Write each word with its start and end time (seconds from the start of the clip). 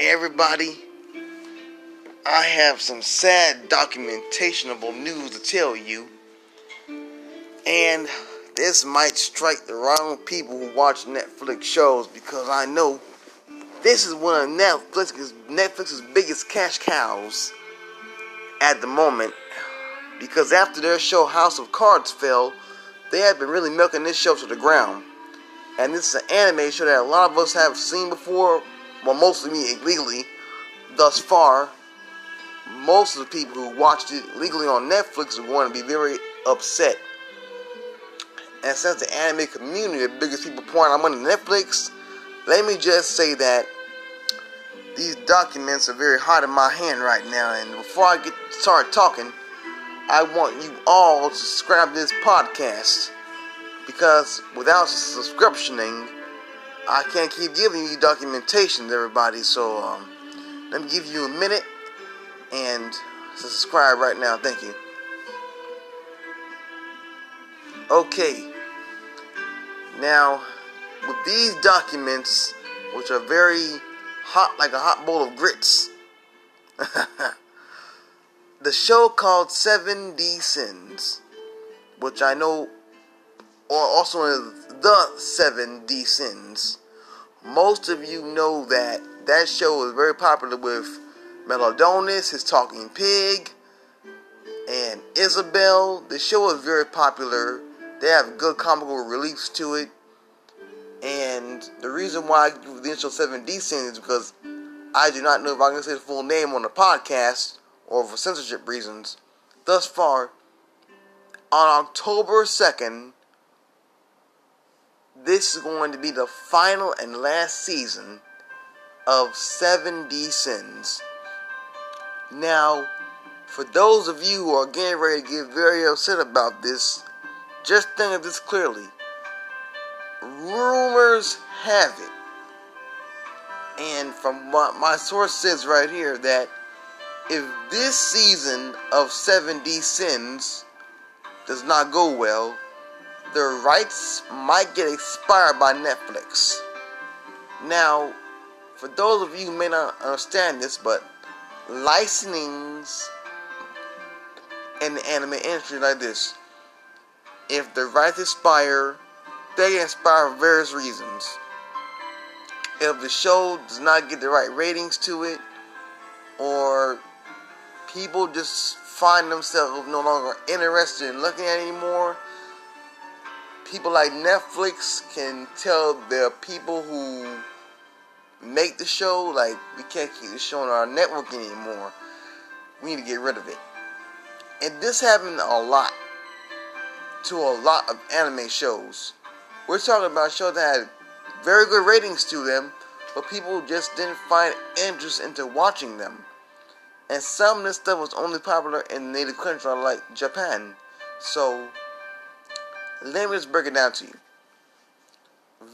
everybody. 0.00 0.78
I 2.24 2.44
have 2.44 2.80
some 2.80 3.02
sad 3.02 3.68
documentationable 3.68 4.96
news 4.98 5.30
to 5.32 5.42
tell 5.42 5.76
you. 5.76 6.08
And 7.66 8.08
this 8.56 8.82
might 8.82 9.18
strike 9.18 9.66
the 9.66 9.74
wrong 9.74 10.16
people 10.24 10.58
who 10.58 10.74
watch 10.74 11.04
Netflix 11.04 11.64
shows 11.64 12.06
because 12.06 12.48
I 12.48 12.64
know 12.64 12.98
this 13.82 14.06
is 14.06 14.14
one 14.14 14.40
of 14.40 14.48
Netflix's, 14.48 15.34
Netflix's 15.50 16.02
biggest 16.14 16.48
cash 16.48 16.78
cows 16.78 17.52
at 18.62 18.80
the 18.80 18.86
moment. 18.86 19.34
Because 20.18 20.50
after 20.50 20.80
their 20.80 20.98
show 20.98 21.26
House 21.26 21.58
of 21.58 21.72
Cards 21.72 22.10
fell, 22.10 22.54
they 23.12 23.18
have 23.18 23.38
been 23.38 23.50
really 23.50 23.70
milking 23.70 24.04
this 24.04 24.16
show 24.18 24.34
to 24.34 24.46
the 24.46 24.56
ground. 24.56 25.04
And 25.78 25.92
this 25.92 26.14
is 26.14 26.22
an 26.22 26.30
anime 26.30 26.70
show 26.70 26.86
that 26.86 27.00
a 27.00 27.02
lot 27.02 27.30
of 27.30 27.36
us 27.36 27.52
have 27.52 27.76
seen 27.76 28.08
before, 28.08 28.62
well, 29.04 29.14
mostly 29.14 29.50
me 29.50 29.74
illegally, 29.74 30.24
thus 30.96 31.18
far. 31.18 31.68
Most 32.70 33.16
of 33.16 33.24
the 33.24 33.30
people 33.30 33.54
who 33.54 33.76
watched 33.76 34.12
it 34.12 34.24
legally 34.36 34.66
on 34.66 34.88
Netflix 34.88 35.38
are 35.38 35.46
going 35.46 35.68
to 35.68 35.74
be 35.74 35.86
very 35.86 36.16
upset. 36.46 36.96
And 38.62 38.76
since 38.76 39.00
the 39.00 39.16
anime 39.16 39.46
community, 39.46 40.06
the 40.06 40.12
biggest 40.20 40.44
people 40.44 40.62
pouring 40.64 40.92
out 40.92 41.00
money 41.00 41.16
on 41.16 41.24
Netflix, 41.24 41.90
let 42.46 42.64
me 42.66 42.76
just 42.76 43.12
say 43.12 43.34
that 43.34 43.66
these 44.96 45.16
documents 45.26 45.88
are 45.88 45.94
very 45.94 46.18
hot 46.18 46.44
in 46.44 46.50
my 46.50 46.70
hand 46.70 47.00
right 47.00 47.24
now. 47.26 47.54
And 47.54 47.70
before 47.72 48.04
I 48.04 48.22
get 48.22 48.34
started 48.50 48.92
talking, 48.92 49.32
I 50.08 50.22
want 50.36 50.62
you 50.62 50.72
all 50.86 51.30
to 51.30 51.34
subscribe 51.34 51.88
to 51.88 51.94
this 51.94 52.12
podcast 52.24 53.10
because 53.86 54.42
without 54.56 54.86
subscriptioning, 54.86 56.19
I 56.88 57.02
can't 57.12 57.30
keep 57.30 57.54
giving 57.54 57.84
you 57.84 57.98
documentation 57.98 58.90
everybody. 58.90 59.42
So 59.42 59.82
um, 59.82 60.08
let 60.70 60.82
me 60.82 60.88
give 60.88 61.06
you 61.06 61.24
a 61.24 61.28
minute 61.28 61.64
and 62.52 62.92
subscribe 63.36 63.98
right 63.98 64.18
now. 64.18 64.36
Thank 64.36 64.62
you. 64.62 64.74
Okay. 67.90 68.52
Now, 70.00 70.40
with 71.06 71.16
these 71.26 71.54
documents, 71.56 72.54
which 72.94 73.10
are 73.10 73.20
very 73.20 73.80
hot 74.24 74.58
like 74.58 74.72
a 74.72 74.78
hot 74.78 75.04
bowl 75.04 75.24
of 75.24 75.36
grits, 75.36 75.90
the 78.60 78.72
show 78.72 79.08
called 79.08 79.48
7D 79.48 80.40
Sins, 80.40 81.20
which 81.98 82.22
I 82.22 82.34
know 82.34 82.68
or 83.70 83.78
also 83.78 84.52
the 84.82 85.12
Seven 85.16 85.86
D 85.86 86.04
Sins. 86.04 86.78
Most 87.44 87.88
of 87.88 88.04
you 88.04 88.22
know 88.22 88.64
that 88.66 89.00
that 89.26 89.48
show 89.48 89.86
is 89.88 89.94
very 89.94 90.14
popular 90.14 90.56
with 90.56 91.00
Melodonis, 91.48 92.30
his 92.30 92.44
talking 92.44 92.88
pig, 92.90 93.50
and 94.68 95.00
Isabel. 95.16 96.04
The 96.08 96.18
show 96.18 96.54
is 96.54 96.62
very 96.62 96.84
popular. 96.84 97.60
They 98.00 98.08
have 98.08 98.36
good 98.36 98.56
comical 98.56 99.04
reliefs 99.04 99.48
to 99.50 99.74
it. 99.74 99.88
And 101.02 101.68
the 101.80 101.90
reason 101.90 102.28
why 102.28 102.46
I 102.46 102.50
give 102.50 102.82
the 102.82 102.90
initial 102.90 103.10
7D 103.10 103.48
Sins 103.60 103.92
is 103.92 103.98
because 103.98 104.34
I 104.94 105.10
do 105.10 105.22
not 105.22 105.42
know 105.42 105.54
if 105.54 105.60
I 105.60 105.72
can 105.72 105.82
say 105.82 105.94
the 105.94 105.98
full 105.98 106.22
name 106.22 106.52
on 106.52 106.62
the 106.62 106.68
podcast 106.68 107.58
or 107.86 108.04
for 108.04 108.16
censorship 108.16 108.68
reasons. 108.68 109.16
Thus 109.64 109.86
far, 109.86 110.30
on 111.50 111.84
October 111.84 112.44
2nd, 112.44 113.12
this 115.24 115.54
is 115.54 115.62
going 115.62 115.92
to 115.92 115.98
be 115.98 116.10
the 116.10 116.26
final 116.26 116.94
and 117.00 117.16
last 117.16 117.64
season 117.64 118.20
of 119.06 119.28
7D 119.30 120.30
Sins. 120.32 121.02
Now, 122.32 122.86
for 123.46 123.64
those 123.64 124.08
of 124.08 124.22
you 124.22 124.44
who 124.44 124.54
are 124.54 124.66
getting 124.66 125.00
ready 125.00 125.22
to 125.22 125.28
get 125.28 125.54
very 125.54 125.84
upset 125.86 126.20
about 126.20 126.62
this, 126.62 127.02
just 127.64 127.88
think 127.96 128.14
of 128.14 128.22
this 128.22 128.38
clearly. 128.38 128.86
Rumors 130.22 131.38
have 131.62 131.92
it, 131.98 132.10
and 133.80 134.14
from 134.14 134.52
what 134.52 134.78
my 134.78 134.96
source 134.96 135.32
says 135.32 135.66
right 135.66 135.90
here, 135.90 136.18
that 136.18 136.48
if 137.30 137.44
this 137.70 137.98
season 137.98 138.74
of 138.92 139.08
7D 139.08 139.66
Sins 139.82 140.64
does 141.46 141.64
not 141.64 141.90
go 141.90 142.14
well, 142.14 142.56
the 143.34 143.62
rights 143.64 144.22
might 144.32 144.74
get 144.74 144.92
expired 144.92 145.58
by 145.58 145.72
Netflix. 145.72 146.60
Now, 147.66 148.12
for 148.76 148.88
those 148.88 149.22
of 149.22 149.38
you 149.38 149.46
who 149.46 149.58
may 149.58 149.68
not 149.68 150.00
understand 150.02 150.60
this, 150.60 150.78
but 150.78 151.04
licensings 151.68 153.06
in 154.82 154.94
the 154.94 155.06
anime 155.08 155.34
industry 155.34 155.78
like 155.78 156.00
this, 156.00 156.34
if 157.48 157.72
the 157.74 157.86
rights 157.86 158.18
expire, 158.18 158.96
they 159.56 159.82
expire 159.82 160.30
for 160.30 160.36
various 160.36 160.72
reasons. 160.72 161.38
If 162.80 163.00
the 163.00 163.08
show 163.08 163.60
does 163.68 163.78
not 163.78 164.08
get 164.08 164.20
the 164.20 164.28
right 164.28 164.50
ratings 164.54 164.96
to 164.98 165.24
it, 165.24 165.38
or 166.38 166.98
people 167.92 168.26
just 168.26 168.76
find 168.78 169.30
themselves 169.30 169.86
no 169.88 170.00
longer 170.00 170.36
interested 170.48 171.10
in 171.10 171.20
looking 171.20 171.44
at 171.44 171.58
it 171.58 171.68
anymore, 171.68 172.16
people 173.70 173.92
like 173.92 174.10
Netflix 174.12 175.02
can 175.14 175.46
tell 175.56 175.94
their 176.08 176.30
people 176.30 176.82
who 176.82 177.36
make 178.42 178.78
the 178.78 178.84
show, 178.84 179.32
like, 179.34 179.56
we 179.76 179.84
can't 179.84 180.10
keep 180.20 180.30
the 180.30 180.38
show 180.38 180.60
on 180.60 180.68
our 180.68 180.86
network 180.86 181.32
anymore. 181.32 181.92
We 182.82 182.90
need 182.90 183.02
to 183.02 183.06
get 183.06 183.20
rid 183.20 183.36
of 183.36 183.46
it. 183.46 183.58
And 184.62 184.80
this 184.82 185.00
happened 185.00 185.38
a 185.40 185.60
lot 185.60 185.92
to 187.24 187.36
a 187.36 187.60
lot 187.62 187.88
of 187.88 187.98
anime 188.12 188.48
shows. 188.48 189.12
We're 189.68 189.78
talking 189.78 190.10
about 190.10 190.32
shows 190.32 190.54
that 190.54 190.78
had 190.78 190.88
very 191.44 191.66
good 191.66 191.86
ratings 191.86 192.24
to 192.24 192.44
them, 192.44 192.72
but 193.14 193.28
people 193.30 193.62
just 193.66 193.94
didn't 193.96 194.16
find 194.28 194.54
interest 194.84 195.20
into 195.22 195.46
watching 195.46 195.98
them. 195.98 196.24
And 197.08 197.22
some 197.22 197.58
of 197.58 197.64
this 197.64 197.76
stuff 197.76 197.98
was 197.98 198.14
only 198.14 198.38
popular 198.38 198.84
in 198.94 199.12
native 199.12 199.36
countries 199.36 199.64
like 199.64 200.00
Japan. 200.14 200.74
So 201.20 201.68
let 203.04 203.30
me 203.30 203.36
just 203.36 203.50
break 203.50 203.66
it 203.66 203.74
down 203.74 203.92
to 203.92 204.04
you. 204.06 204.14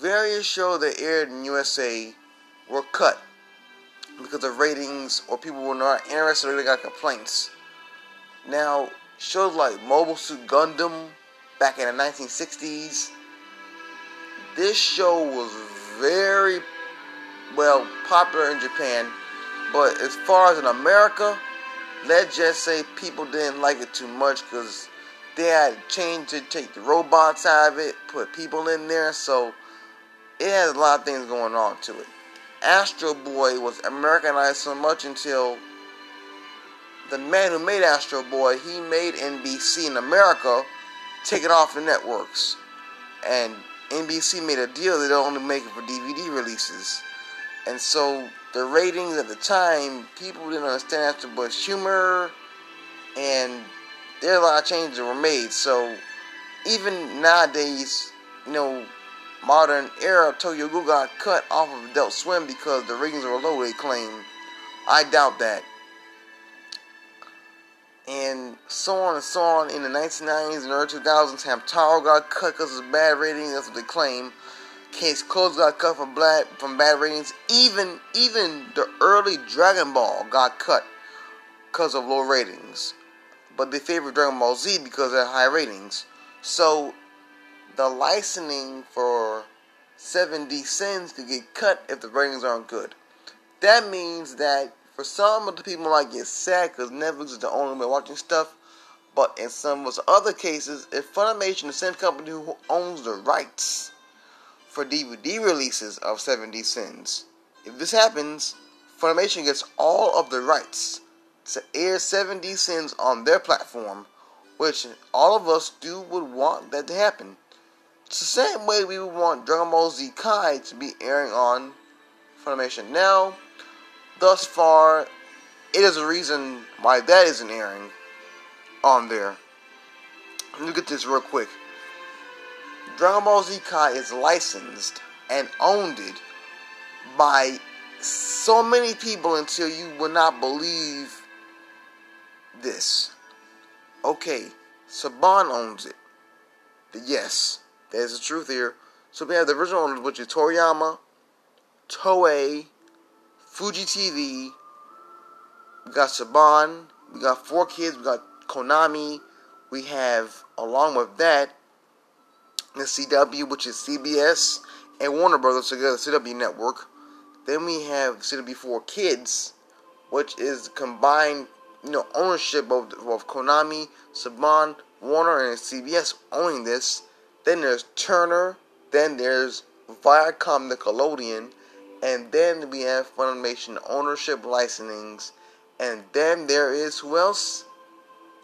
Various 0.01 0.47
shows 0.47 0.81
that 0.81 1.01
aired 1.01 1.29
in 1.29 1.45
USA 1.45 2.13
were 2.71 2.83
cut 2.93 3.21
because 4.21 4.45
of 4.45 4.59
ratings 4.59 5.23
or 5.29 5.39
people 5.39 5.63
were 5.63 5.75
not 5.75 6.07
interested 6.09 6.49
or 6.49 6.57
they 6.57 6.65
got 6.65 6.83
complaints. 6.83 7.51
Now, 8.49 8.91
shows 9.19 9.55
like 9.55 9.83
Mobile 9.83 10.17
Suit 10.17 10.47
Gundam 10.47 11.09
back 11.59 11.79
in 11.79 11.87
the 11.87 12.03
1960s, 12.03 13.11
this 14.57 14.77
show 14.77 15.23
was 15.23 15.53
very 16.01 16.61
well 17.57 17.87
popular 18.09 18.51
in 18.51 18.61
Japan, 18.61 19.07
but 19.73 20.01
as 20.01 20.15
far 20.15 20.53
as 20.53 20.59
in 20.59 20.67
America, 20.67 21.37
let's 22.07 22.37
just 22.37 22.65
say 22.65 22.83
people 22.97 23.25
didn't 23.25 23.61
like 23.61 23.79
it 23.81 23.93
too 23.93 24.09
much 24.09 24.43
because 24.43 24.89
they 25.37 25.45
had 25.45 25.75
to 25.75 25.81
change 25.89 26.29
to 26.31 26.41
take 26.41 26.75
the 26.75 26.81
robots 26.81 27.47
out 27.47 27.73
of 27.73 27.79
it, 27.79 27.95
put 28.09 28.33
people 28.33 28.69
in 28.69 28.89
there, 28.89 29.13
so 29.13 29.53
it 30.41 30.49
has 30.49 30.75
a 30.75 30.79
lot 30.79 31.01
of 31.01 31.05
things 31.05 31.27
going 31.27 31.55
on 31.55 31.81
to 31.83 31.99
it. 31.99 32.07
Astro 32.63 33.15
Boy 33.15 33.61
was 33.61 33.81
Americanized 33.81 34.57
so 34.57 34.75
much 34.75 35.05
until 35.05 35.59
the 37.11 37.19
man 37.19 37.53
who 37.53 37.65
made 37.65 37.83
Astro 37.83 38.23
Boy, 38.25 38.59
he 38.59 38.81
made 38.81 39.15
NBC 39.15 39.87
in 39.87 39.97
America 39.97 40.63
take 41.25 41.43
it 41.43 41.51
off 41.51 41.75
the 41.75 41.81
networks. 41.81 42.57
And 43.29 43.55
NBC 43.91 44.45
made 44.47 44.59
a 44.59 44.67
deal 44.67 44.99
that 44.99 45.09
they 45.09 45.15
only 45.15 45.41
make 45.41 45.65
it 45.65 45.71
for 45.71 45.83
DVD 45.83 46.35
releases. 46.35 47.03
And 47.67 47.81
so 47.81 48.29
the 48.55 48.65
ratings 48.65 49.17
at 49.17 49.29
the 49.29 49.37
time, 49.37 50.07
people 50.19 50.49
didn't 50.51 50.65
understand 50.65 51.17
Astro 51.17 51.31
Boy's 51.31 51.65
humor 51.65 52.31
and 53.17 53.61
there 54.21 54.35
are 54.35 54.41
a 54.41 54.45
lot 54.45 54.63
of 54.63 54.69
changes 54.69 54.99
that 54.99 55.05
were 55.05 55.15
made. 55.15 55.53
So 55.53 55.97
even 56.67 57.21
nowadays, 57.21 58.13
you 58.47 58.53
know, 58.53 58.85
modern 59.47 59.91
era, 60.03 60.35
Tokyo 60.39 60.69
Ghoul 60.69 60.85
got 60.85 61.11
cut 61.19 61.45
off 61.51 61.69
of 61.69 61.91
Adult 61.91 62.13
Swim 62.13 62.47
because 62.47 62.87
the 62.87 62.95
ratings 62.95 63.25
were 63.25 63.39
low. 63.39 63.63
They 63.63 63.73
claim. 63.73 64.25
I 64.89 65.05
doubt 65.05 65.39
that. 65.39 65.63
And 68.09 68.57
so 68.69 68.95
on 69.03 69.17
and 69.17 69.25
so 69.25 69.41
on. 69.41 69.71
In 69.71 69.83
the 69.83 69.89
1990s 69.89 70.63
and 70.63 70.71
early 70.71 70.87
2000s, 70.87 71.45
Hamtaro 71.45 72.05
got 72.05 72.31
cut 72.31 72.55
because 72.55 72.79
of 72.79 72.91
bad 72.93 73.19
ratings. 73.19 73.53
That's 73.53 73.67
what 73.67 73.77
they 73.77 73.83
claim. 73.83 74.33
Case 74.93 75.23
Closed 75.23 75.59
got 75.59 75.79
cut 75.79 75.97
from 75.97 76.15
bad 76.15 76.47
from 76.59 76.79
bad 76.79 77.01
ratings. 77.01 77.35
Even 77.51 77.99
even 78.15 78.65
the 78.75 78.89
early 79.01 79.37
Dragon 79.49 79.93
Ball 79.93 80.25
got 80.31 80.59
cut 80.59 80.85
because 81.71 81.95
of 81.95 82.07
low 82.07 82.21
ratings 82.21 82.95
but 83.57 83.71
they 83.71 83.79
favor 83.79 84.13
Dragon 84.13 84.39
Ball 84.39 84.55
Z 84.55 84.79
because 84.85 85.13
of 85.13 85.27
high 85.27 85.47
ratings. 85.47 86.07
So 86.43 86.95
the 87.77 87.89
licensing 87.89 88.85
for 88.91 89.45
7D 89.99 90.65
Sins 90.65 91.13
could 91.13 91.29
get 91.29 91.55
cut 91.55 91.85
if 91.89 92.01
the 92.01 92.09
ratings 92.09 92.45
aren't 92.45 92.69
good. 92.69 92.95
that 93.61 93.91
means 93.91 94.37
that 94.37 94.73
for 94.95 95.05
some 95.05 95.49
of 95.49 95.57
the 95.57 95.63
people 95.63 95.85
might 95.91 96.11
get 96.11 96.27
sad 96.27 96.71
because 96.71 96.91
Netflix 96.91 97.27
is 97.27 97.39
the 97.39 97.51
only 97.51 97.79
way 97.79 97.87
watching 97.87 98.17
stuff. 98.17 98.55
But 99.15 99.39
in 99.41 99.49
some 99.49 99.87
of 99.87 99.95
the 99.95 100.03
other 100.09 100.33
cases, 100.33 100.87
if 100.93 101.15
Funimation, 101.15 101.63
the 101.69 101.73
same 101.73 101.95
company 101.95 102.31
who 102.31 102.55
owns 102.69 103.03
the 103.03 103.15
rights 103.15 103.93
for 104.69 104.85
DVD 104.85 105.43
releases 105.43 105.97
of 105.99 106.19
7D 106.19 106.65
Sins, 106.65 107.25
if 107.65 107.79
this 107.79 107.93
happens, 107.93 108.55
Funimation 109.01 109.45
gets 109.45 109.65
all 109.79 110.19
of 110.19 110.29
the 110.31 110.41
rights 110.41 111.01
to 111.53 111.63
air 111.75 111.97
7D 111.97 112.57
Sins 112.57 112.95
on 112.99 113.25
their 113.25 113.39
platform, 113.39 114.07
which 114.57 114.87
all 115.13 115.37
of 115.37 115.49
us 115.49 115.73
do 115.81 116.01
would 116.01 116.25
want 116.33 116.71
that 116.73 116.87
to 116.89 116.95
happen. 116.95 117.37
It's 118.07 118.21
the 118.21 118.25
same 118.25 118.67
way 118.67 118.85
we 118.85 118.99
would 118.99 119.15
want 119.15 119.47
Dragon 119.47 119.71
Ball 119.71 119.91
Z 119.91 120.11
Kai 120.17 120.59
to 120.59 120.75
be 120.75 120.93
airing 121.01 121.33
on 121.33 121.73
Funimation. 122.45 122.91
Now, 122.91 123.35
thus 124.21 124.45
far, 124.47 125.09
it 125.75 125.81
is 125.81 125.97
a 125.97 126.07
reason 126.07 126.63
why 126.81 127.01
that 127.01 127.27
isn't 127.27 127.51
airing 127.51 127.91
on 128.85 129.09
there. 129.09 129.37
Me 130.61 130.73
get 130.73 130.87
this 130.87 131.07
real 131.07 131.21
quick. 131.21 131.49
Dragon 132.97 133.25
Ball 133.25 133.43
Z 133.43 133.61
Kai 133.69 133.91
is 133.91 134.13
licensed 134.13 135.03
and 135.29 135.49
owned 135.61 135.99
it 135.99 136.15
by 137.19 137.59
so 138.01 138.63
many 138.63 138.95
people 138.95 139.37
until 139.37 139.69
you 139.69 139.91
will 139.99 140.09
not 140.09 140.41
believe 140.41 141.23
this. 142.63 143.13
Okay, 144.05 144.49
Saban 144.89 145.51
owns 145.51 145.87
it. 145.87 145.95
Yes, 147.05 147.61
there's 147.91 148.19
the 148.19 148.25
truth 148.25 148.49
here. 148.49 148.75
So 149.11 149.25
we 149.25 149.35
have 149.35 149.47
the 149.47 149.55
original 149.55 149.83
owners, 149.83 150.01
which 150.01 150.21
is 150.21 150.29
Toriyama, 150.29 150.99
Toei, 151.89 152.67
Fuji 153.47 153.85
TV, 153.85 154.51
we 155.87 155.93
got 155.93 156.09
Saban, 156.09 156.85
we 157.15 157.21
got 157.21 157.45
4Kids, 157.45 157.97
we 157.97 158.05
got 158.05 158.23
Konami, 158.49 159.21
we 159.71 159.83
have, 159.83 160.45
along 160.59 160.97
with 160.97 161.17
that, 161.19 161.55
the 162.75 162.83
CW, 162.83 163.49
which 163.49 163.67
is 163.67 163.77
CBS, 163.77 164.61
and 165.01 165.13
Warner 165.13 165.39
Brothers 165.39 165.69
together, 165.69 165.93
the 165.93 165.97
CW 165.97 166.37
Network. 166.37 166.89
Then 167.47 167.65
we 167.65 167.85
have 167.85 168.17
CW4 168.19 168.87
Kids, 168.87 169.55
which 170.11 170.39
is 170.39 170.69
combined, 170.69 171.47
you 171.87 171.93
know, 171.93 172.07
ownership 172.15 172.71
of, 172.71 172.93
of 173.07 173.29
Konami, 173.29 173.87
Saban, 174.13 174.75
Warner, 175.01 175.51
and 175.51 175.59
CBS 175.59 176.15
owning 176.33 176.65
this. 176.65 177.03
Then 177.45 177.61
there's 177.61 177.85
Turner. 177.95 178.57
Then 178.91 179.17
there's 179.17 179.63
Viacom 180.03 180.71
Nickelodeon. 180.71 181.53
And 182.03 182.33
then 182.33 182.71
we 182.71 182.83
have 182.83 183.15
Funimation 183.17 183.79
ownership 183.89 184.43
licensings. 184.43 185.31
And 185.79 186.03
then 186.13 186.49
there 186.49 186.75
is 186.75 186.99
who 186.99 187.17
else? 187.17 187.65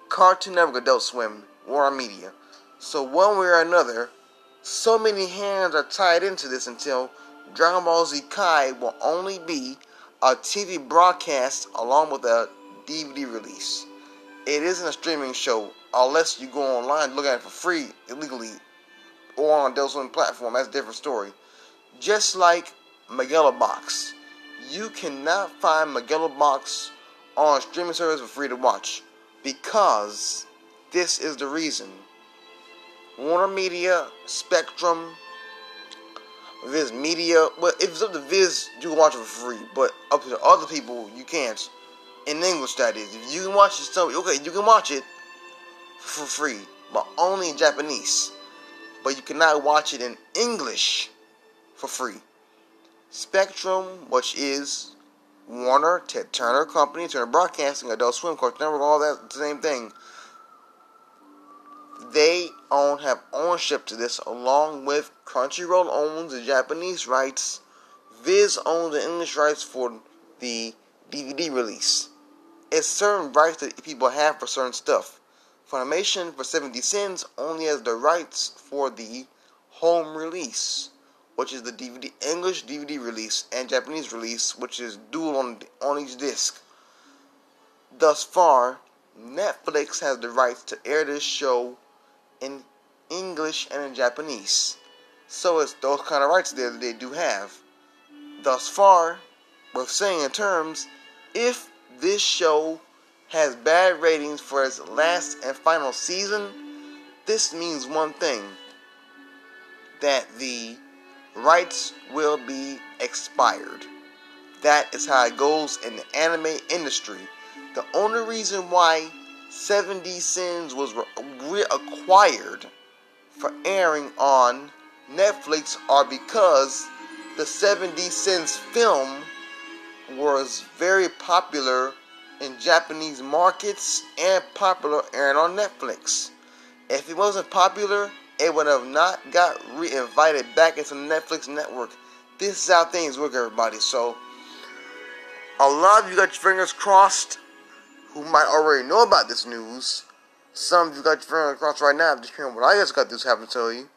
Cartoon 0.09 0.55
Network 0.55 0.83
Adult 0.83 1.03
Swim, 1.03 1.45
Warner 1.67 1.97
Media. 1.97 2.33
So 2.79 3.03
one 3.03 3.39
way 3.39 3.47
or 3.47 3.61
another, 3.61 4.11
so 4.63 4.99
many 4.99 5.27
hands 5.27 5.75
are 5.75 5.85
tied 5.85 6.23
into 6.23 6.49
this 6.49 6.67
until 6.67 7.11
Dragon 7.55 7.85
Ball 7.85 8.07
Z 8.07 8.21
Kai 8.31 8.73
will 8.73 8.95
only 9.01 9.39
be 9.41 9.77
a 10.23 10.37
TV 10.37 10.79
broadcast 10.89 11.67
along 11.75 12.13
with 12.13 12.25
a 12.25 12.49
DVD 12.87 13.33
release. 13.33 13.87
It 14.47 14.63
isn't 14.63 14.87
a 14.87 14.93
streaming 14.93 15.33
show 15.33 15.71
unless 15.95 16.41
you 16.41 16.49
go 16.49 16.79
online 16.79 17.15
look 17.15 17.27
at 17.27 17.37
it 17.37 17.43
for 17.43 17.51
free 17.51 17.87
illegally 18.09 18.51
or 19.37 19.59
on 19.59 19.73
Adult 19.73 19.93
Swim 19.93 20.09
platform. 20.09 20.55
That's 20.55 20.69
a 20.69 20.73
different 20.73 20.97
story. 20.97 21.31
Just 22.01 22.37
like 22.37 22.73
Megalo 23.11 23.57
Box, 23.59 24.15
you 24.71 24.91
cannot 24.91 25.51
find 25.61 25.95
Megalo 25.95 26.37
Box 26.39 26.91
on 27.37 27.61
streaming 27.61 27.93
service 27.93 28.21
for 28.21 28.27
free 28.27 28.49
to 28.49 28.57
watch 28.57 29.03
because 29.43 30.47
this 30.93 31.19
is 31.19 31.37
the 31.37 31.47
reason. 31.47 31.89
Warner 33.19 33.49
Media, 33.49 34.09
Spectrum, 34.27 35.15
Viz 36.67 36.93
Media. 36.93 37.49
Well, 37.61 37.73
if 37.81 37.91
it's 37.91 38.03
up 38.03 38.13
to 38.13 38.21
Viz, 38.21 38.69
you 38.81 38.91
can 38.91 38.99
watch 38.99 39.15
it 39.15 39.19
for 39.19 39.25
free. 39.25 39.67
But 39.75 39.93
up 40.11 40.25
to 40.25 40.39
other 40.41 40.67
people, 40.67 41.11
you 41.17 41.25
can't. 41.25 41.69
In 42.27 42.43
English, 42.43 42.75
that 42.77 42.97
is. 42.97 43.15
If 43.15 43.35
you 43.35 43.45
can 43.47 43.55
watch 43.55 43.81
it, 43.81 43.85
so 43.85 44.11
okay, 44.21 44.43
you 44.45 44.51
can 44.51 44.65
watch 44.65 44.91
it 44.91 45.03
for 45.99 46.25
free, 46.25 46.61
but 46.93 47.07
only 47.19 47.51
in 47.51 47.57
Japanese. 47.57 48.33
But 49.03 49.17
you 49.17 49.23
cannot 49.23 49.65
watch 49.65 49.93
it 49.95 50.01
in 50.01 50.17
English 50.39 51.11
for 51.75 51.89
free. 51.89 52.21
Spectrum, 53.11 53.85
which 54.09 54.37
is 54.37 54.95
Warner, 55.49 56.03
Ted 56.07 56.33
Turner 56.33 56.65
Company, 56.65 57.09
Turner 57.09 57.27
Broadcasting, 57.27 57.91
Adult 57.91 58.15
Swim, 58.15 58.37
Cartoon 58.37 58.59
Network, 58.61 58.81
all 58.81 59.01
that 59.01 59.33
same 59.33 59.59
thing. 59.59 59.93
They 62.13 62.49
own 62.71 62.99
have 62.99 63.21
ownership 63.33 63.87
to 63.87 63.97
this, 63.97 64.19
along 64.21 64.85
with 64.85 65.11
Crunchyroll 65.25 65.89
owns 65.91 66.33
the 66.33 66.43
Japanese 66.43 67.07
rights. 67.07 67.61
Viz 68.23 68.59
owns 68.65 68.95
the 68.95 69.03
English 69.03 69.37
rights 69.37 69.63
for 69.63 70.01
the 70.41 70.75
DVD 71.11 71.53
release. 71.53 72.09
It's 72.73 72.89
certain 72.89 73.33
rights 73.33 73.59
that 73.59 73.85
people 73.85 74.09
have 74.09 74.41
for 74.41 74.49
certain 74.49 74.73
stuff. 74.73 75.21
Funimation 75.71 76.35
for 76.35 76.43
7D 76.43 76.83
Sins 76.83 77.25
only 77.39 77.67
has 77.67 77.83
the 77.83 77.95
rights 77.95 78.53
for 78.57 78.91
the 78.91 79.27
home 79.71 80.17
release 80.17 80.91
which 81.37 81.53
is 81.53 81.63
the 81.63 81.73
DVD 81.73 82.13
English 82.25 82.65
DVD 82.67 83.05
release 83.05 83.47
and 83.53 83.69
Japanese 83.69 84.13
release, 84.13 84.57
which 84.57 84.79
is 84.81 84.99
dual 85.11 85.37
on 85.37 85.59
on 85.81 85.99
each 85.99 86.17
disc. 86.17 86.63
Thus 87.99 88.23
far, 88.23 88.79
Netflix 89.19 90.01
has 90.01 90.19
the 90.19 90.31
rights 90.31 90.63
to 90.65 90.79
air 90.85 91.05
this 91.05 91.23
show 91.23 91.77
in 92.41 92.63
English 93.11 93.67
and 93.73 93.83
in 93.83 93.95
Japanese. 93.95 94.77
So 95.27 95.59
it's 95.59 95.75
those 95.75 96.01
kind 96.03 96.23
of 96.23 96.31
rights 96.31 96.53
there 96.53 96.71
that 96.71 96.81
they 96.81 96.93
do 96.93 97.11
have. 97.11 97.53
Thus 98.43 98.69
far, 98.69 99.19
with 99.75 99.91
saying 99.91 100.23
in 100.23 100.31
terms, 100.31 100.87
if 101.35 101.72
this 102.03 102.21
show 102.21 102.81
has 103.29 103.57
bad 103.57 104.03
ratings 104.03 104.41
for 104.41 104.65
its 104.65 104.87
last 104.89 105.39
and 105.47 105.57
final 105.57 105.93
season, 105.93 106.49
this 107.25 107.55
means 107.55 107.87
one 107.87 108.13
thing 108.15 108.43
that 110.01 110.27
the 110.39 110.77
rights 111.37 111.95
will 112.13 112.37
be 112.37 112.79
expired. 113.01 113.87
That 114.63 114.93
is 114.95 115.07
how 115.07 115.27
it 115.27 115.37
goes 115.37 115.79
in 115.87 115.97
the 115.97 116.17
anime 116.17 116.59
industry. 116.69 117.21
The 117.75 117.85
only 117.95 118.21
reason 118.29 118.69
why 118.69 119.09
7D 119.51 120.07
Sins 120.07 120.75
was 120.75 120.93
reacquired 120.93 122.67
for 123.31 123.53
airing 123.65 124.11
on 124.19 124.71
Netflix 125.11 125.77
are 125.89 126.05
because 126.05 126.87
the 127.37 127.45
7D 127.45 127.99
Sins 127.99 128.57
film 128.57 129.23
was 130.17 130.65
very 130.79 131.09
popular 131.09 131.93
in 132.41 132.59
Japanese 132.59 133.23
markets 133.23 134.03
and 134.21 134.43
popular 134.55 135.03
airing 135.15 135.37
on 135.37 135.57
Netflix. 135.57 136.31
If 136.91 137.09
it 137.09 137.17
wasn't 137.17 137.51
popular, 137.51 138.11
it 138.39 138.55
would 138.55 138.67
have 138.67 138.87
not 138.87 139.21
got 139.31 139.61
re-invited 139.77 140.47
back 140.55 140.79
into 140.79 140.95
the 140.95 141.01
Netflix 141.01 141.49
network. 141.49 141.91
This 142.39 142.65
is 142.65 142.73
how 142.73 142.85
things 142.85 143.19
work, 143.19 143.35
everybody. 143.35 143.79
So, 143.79 144.17
a 145.61 145.69
lot 145.69 146.05
of 146.05 146.11
you 146.11 146.17
got 146.17 146.31
your 146.31 146.53
fingers 146.53 146.73
crossed 146.73 147.39
who 148.13 148.25
might 148.25 148.47
already 148.51 148.87
know 148.87 149.05
about 149.05 149.29
this 149.29 149.47
news. 149.47 150.05
Some 150.53 150.89
of 150.91 150.97
you 150.97 151.03
got 151.03 151.19
your 151.19 151.23
fingers 151.23 151.59
crossed 151.59 151.81
right 151.81 151.97
now, 151.97 152.17
just 152.17 152.35
hearing 152.35 152.55
what 152.55 152.65
I 152.65 152.75
just 152.75 152.95
got 152.95 153.09
this 153.09 153.23
happen 153.23 153.47
to 153.49 153.71
you. 153.71 153.89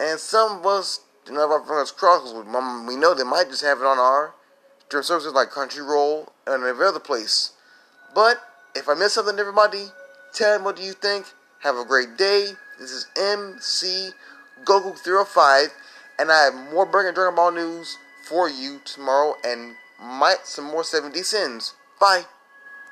And 0.00 0.18
some 0.18 0.58
of 0.58 0.66
us 0.66 1.00
not 1.30 1.40
have 1.40 1.50
our 1.50 1.60
fingers 1.60 1.92
crossed 1.92 2.34
we 2.34 2.96
know 2.96 3.14
they 3.14 3.22
might 3.22 3.48
just 3.48 3.62
have 3.62 3.78
it 3.78 3.86
on 3.86 3.98
our 3.98 4.34
streaming 4.92 5.04
services 5.04 5.32
like 5.32 5.48
Crunchyroll 5.48 6.28
and 6.46 6.64
every 6.64 6.86
other 6.86 7.00
place. 7.00 7.52
But 8.14 8.36
if 8.74 8.90
I 8.90 8.94
miss 8.94 9.14
something, 9.14 9.38
everybody, 9.38 9.86
tell 10.34 10.58
me 10.58 10.64
what 10.66 10.76
do 10.76 10.82
you 10.82 10.92
think. 10.92 11.24
Have 11.60 11.76
a 11.76 11.84
great 11.86 12.18
day. 12.18 12.50
This 12.78 12.90
is 12.90 13.06
MC 13.16 14.10
Goku 14.66 14.94
305, 14.98 15.68
and 16.18 16.30
I 16.30 16.44
have 16.44 16.70
more 16.70 16.84
Burger 16.84 17.10
Dragon 17.10 17.34
Ball 17.34 17.52
news 17.52 17.96
for 18.28 18.50
you 18.50 18.80
tomorrow 18.84 19.34
and 19.42 19.76
might 19.98 20.44
some 20.44 20.66
more 20.66 20.82
7D 20.82 21.24
Sins. 21.24 21.72
Bye. 21.98 22.24